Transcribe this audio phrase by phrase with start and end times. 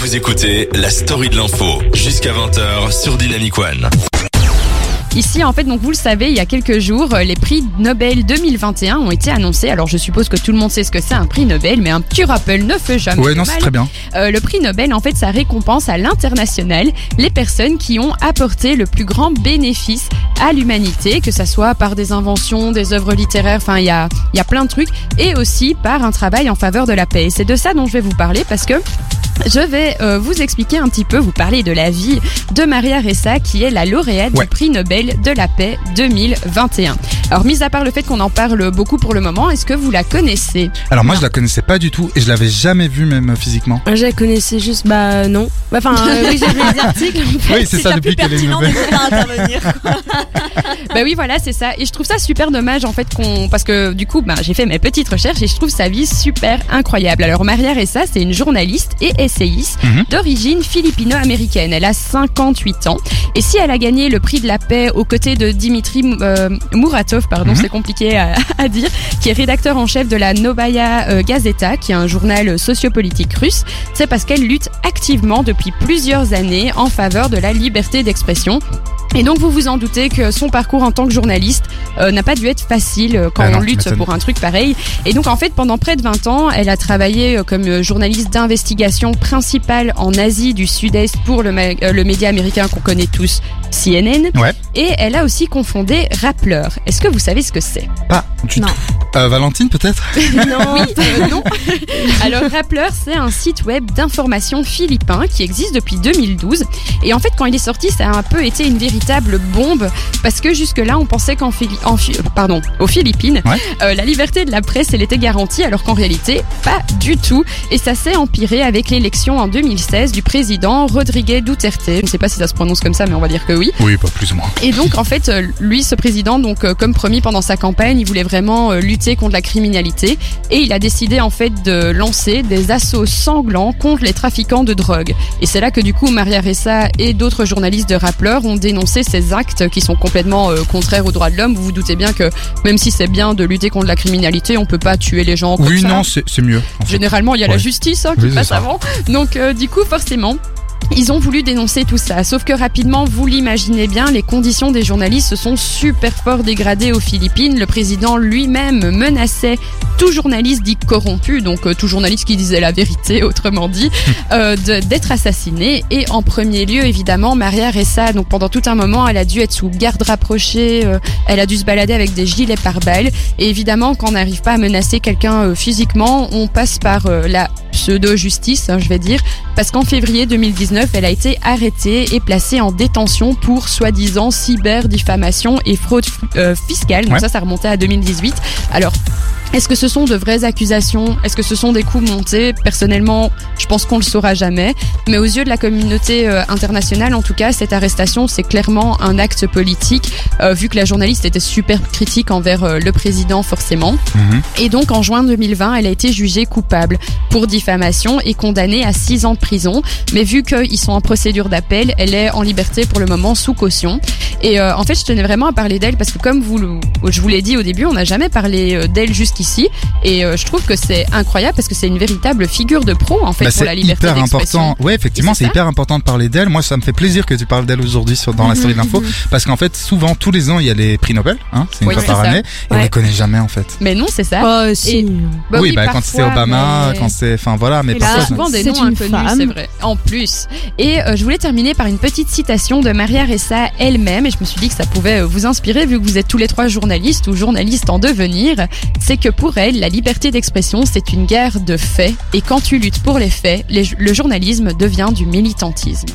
[0.00, 3.90] Vous écoutez la story de l'info jusqu'à 20h sur Dynamic One.
[5.14, 7.62] Ici, en fait, donc vous le savez, il y a quelques jours, euh, les prix
[7.78, 9.68] Nobel 2021 ont été annoncés.
[9.68, 11.90] Alors, je suppose que tout le monde sait ce que c'est un prix Nobel, mais
[11.90, 13.86] un petit rappel ne fait jamais Ouais, non, c'est très bien.
[14.14, 18.76] Euh, le prix Nobel, en fait, ça récompense à l'international les personnes qui ont apporté
[18.76, 20.08] le plus grand bénéfice
[20.40, 24.08] à l'humanité, que ça soit par des inventions, des œuvres littéraires, enfin, il y a,
[24.32, 24.88] il y a plein de trucs,
[25.18, 27.28] et aussi par un travail en faveur de la paix.
[27.28, 28.80] C'est de ça dont je vais vous parler parce que
[29.46, 32.20] je vais euh, vous expliquer un petit peu, vous parler de la vie
[32.54, 34.44] de Maria Ressa, qui est la lauréate Ouais.
[34.44, 36.96] du prix Nobel de la paix 2021.
[37.30, 39.74] Alors, mis à part le fait qu'on en parle beaucoup pour le moment, est-ce que
[39.74, 40.70] vous la connaissez?
[40.90, 43.80] Alors moi je la connaissais pas du tout et je l'avais jamais vue même physiquement.
[43.86, 45.48] Je la connaissais juste, bah non.
[45.72, 47.20] Bah, Enfin, euh, oui, j'ai vu les articles.
[47.22, 47.54] en fait.
[47.60, 48.74] Oui, c'est ça depuis qu'elle est nouvelle.
[50.94, 51.70] Bah oui, voilà, c'est ça.
[51.78, 54.54] Et je trouve ça super dommage en fait qu'on, parce que du coup, bah, j'ai
[54.54, 57.22] fait mes petites recherches et je trouve sa vie super incroyable.
[57.22, 60.04] Alors Maria Ressa, c'est une journaliste et essayiste Mhm.
[60.10, 61.72] d'origine philippino-américaine.
[61.72, 62.96] Elle a 58 ans
[63.34, 66.48] et si elle a gagné le prix de la paix aux côtés de Dimitri euh,
[66.72, 67.56] Muratov, pardon, Mhm.
[67.56, 68.88] c'est compliqué à, à dire,
[69.20, 73.34] qui est rédacteur en chef de la Novaya euh, Gazeta, qui est un journal sociopolitique
[73.34, 78.60] russe, c'est parce qu'elle lutte activement depuis plusieurs années en faveur de la liberté d'expression.
[79.14, 81.64] Et donc vous vous en doutez que son parcours en tant que journaliste
[81.98, 84.76] euh, n'a pas dû être facile euh, quand Ah on lutte pour un truc pareil.
[85.04, 88.32] Et donc en fait pendant près de 20 ans, elle a travaillé euh, comme journaliste
[88.32, 94.30] d'investigation principale en Asie du Sud-Est pour le média américain qu'on connaît tous, CNN.
[94.40, 94.52] Ouais.
[94.74, 96.62] Et elle a aussi confondé Rappler.
[96.86, 97.88] Est-ce que vous savez ce que c'est?
[98.08, 98.66] Pas du Non.
[98.68, 99.18] tout.
[99.18, 100.02] Euh, Valentine peut-être?
[100.34, 100.74] Non.
[100.74, 101.42] Oui, euh, non.
[102.22, 106.64] Alors Rappler, c'est un site web d'information philippin qui existe depuis 2012.
[107.02, 109.88] Et en fait, quand il est sorti, ça a un peu été une véritable bombe
[110.22, 113.56] parce que jusque-là, on pensait qu'en euh, pardon, aux Philippines, Ouais.
[113.82, 117.44] euh, la liberté de la presse, elle était garantie, alors qu'en réalité, pas du tout.
[117.70, 121.82] Et ça s'est empiré avec l'élection en 2016 du président Rodrigue Duterte.
[121.86, 123.52] Je ne sais pas si ça se prononce comme ça, mais on va dire que
[123.60, 123.72] oui.
[123.80, 124.48] Oui, pas plus ou moins.
[124.62, 127.98] Et donc en fait, euh, lui, ce président, donc euh, comme promis pendant sa campagne,
[128.00, 130.18] il voulait vraiment euh, lutter contre la criminalité
[130.50, 134.72] et il a décidé en fait de lancer des assauts sanglants contre les trafiquants de
[134.74, 135.14] drogue.
[135.40, 139.02] Et c'est là que du coup Maria Ressa et d'autres journalistes de rappeurs ont dénoncé
[139.02, 141.54] ces actes qui sont complètement euh, contraires aux droits de l'homme.
[141.54, 142.30] Vous vous doutez bien que
[142.64, 145.56] même si c'est bien de lutter contre la criminalité, on peut pas tuer les gens
[145.56, 145.88] comme Oui, ça.
[145.88, 146.62] non, c'est mieux.
[146.88, 148.78] Généralement, il y a la justice hein, qui Oui, passe avant.
[149.08, 150.36] Donc, euh, du coup, forcément.
[150.96, 154.82] Ils ont voulu dénoncer tout ça, sauf que rapidement, vous l'imaginez bien, les conditions des
[154.82, 157.58] journalistes se sont super fort dégradées aux Philippines.
[157.58, 159.56] Le président lui-même menaçait
[159.98, 163.90] tout journaliste dit corrompu, donc euh, tout journaliste qui disait la vérité, autrement dit,
[164.32, 165.84] euh, d'être assassiné.
[165.90, 169.40] Et en premier lieu, évidemment, Maria Ressa, donc pendant tout un moment, elle a dû
[169.40, 173.10] être sous garde rapprochée, euh, elle a dû se balader avec des gilets pare-balles.
[173.38, 177.48] Et évidemment, quand on n'arrive pas à menacer quelqu'un physiquement, on passe par la
[177.90, 179.20] pseudo-justice, hein, je vais dire,
[179.56, 185.58] parce qu'en février 2019, elle a été arrêtée et placée en détention pour soi-disant cyber-diffamation
[185.66, 186.04] et fraude
[186.36, 187.04] euh, fiscale.
[187.06, 187.18] Donc Ouais.
[187.20, 188.34] ça, ça remontait à 2018.
[188.72, 188.92] Alors,
[189.52, 191.16] est-ce que ce sont de vraies accusations?
[191.24, 192.52] Est-ce que ce sont des coups montés?
[192.52, 194.74] Personnellement, je pense qu'on le saura jamais.
[195.08, 199.00] Mais aux yeux de la communauté euh, internationale, en tout cas, cette arrestation, c'est clairement
[199.02, 203.42] un acte politique, euh, vu que la journaliste était super critique envers euh, le président,
[203.42, 203.96] forcément.
[204.14, 204.42] Mhm.
[204.60, 208.92] Et donc, en juin 2020, elle a été jugée coupable pour diffamation et condamnée à
[208.92, 209.82] 6 ans de prison.
[210.12, 213.54] Mais vu qu'ils sont en procédure d'appel, elle est en liberté pour le moment sous
[213.54, 214.00] caution.
[214.42, 217.20] Et euh, en fait, je tenais vraiment à parler d'elle parce que comme vous, je
[217.20, 219.68] vous l'ai dit au début, on n'a jamais parlé d'elle jusqu'ici.
[220.04, 223.18] Et euh, je trouve que c'est incroyable parce que c'est une véritable figure de pro
[223.24, 224.76] en fait Bah, pour la c'est liberté hyper important.
[224.80, 226.48] Ouais, effectivement, c'est hyper important de parler d'elle.
[226.48, 229.44] Moi, ça me fait plaisir que tu parles d'elle aujourd'hui dans la story d'info, parce
[229.44, 231.88] qu'en fait, souvent tous les ans, il y a les prix Nobel, hein, c'est une
[231.88, 232.22] Oui, fois par ça.
[232.30, 233.66] année, et on les connaît jamais en fait.
[233.80, 234.42] Mais non, c'est ça.
[234.68, 234.98] Oh, si.
[234.98, 235.06] Et-
[235.50, 238.20] Bah oui, bah quand c'est parfois, Obama, mais- quand c'est, enfin voilà, mais parfois.
[238.22, 239.34] C'est souvent des noms une inconnus, femme.
[239.38, 239.68] c'est vrai.
[239.82, 240.46] En plus.
[240.78, 244.36] Et euh, je voulais terminer par une petite citation de Maria Ressa elle-même, et je
[244.40, 246.48] me suis dit que ça pouvait euh, vous inspirer vu que vous êtes tous les
[246.48, 248.56] trois journalistes ou journalistes en devenir.
[249.00, 253.02] C'est pour elle, la liberté d'expression, c'est une guerre de faits, et quand tu luttes
[253.02, 256.08] pour les faits, le journalisme devient du militantisme.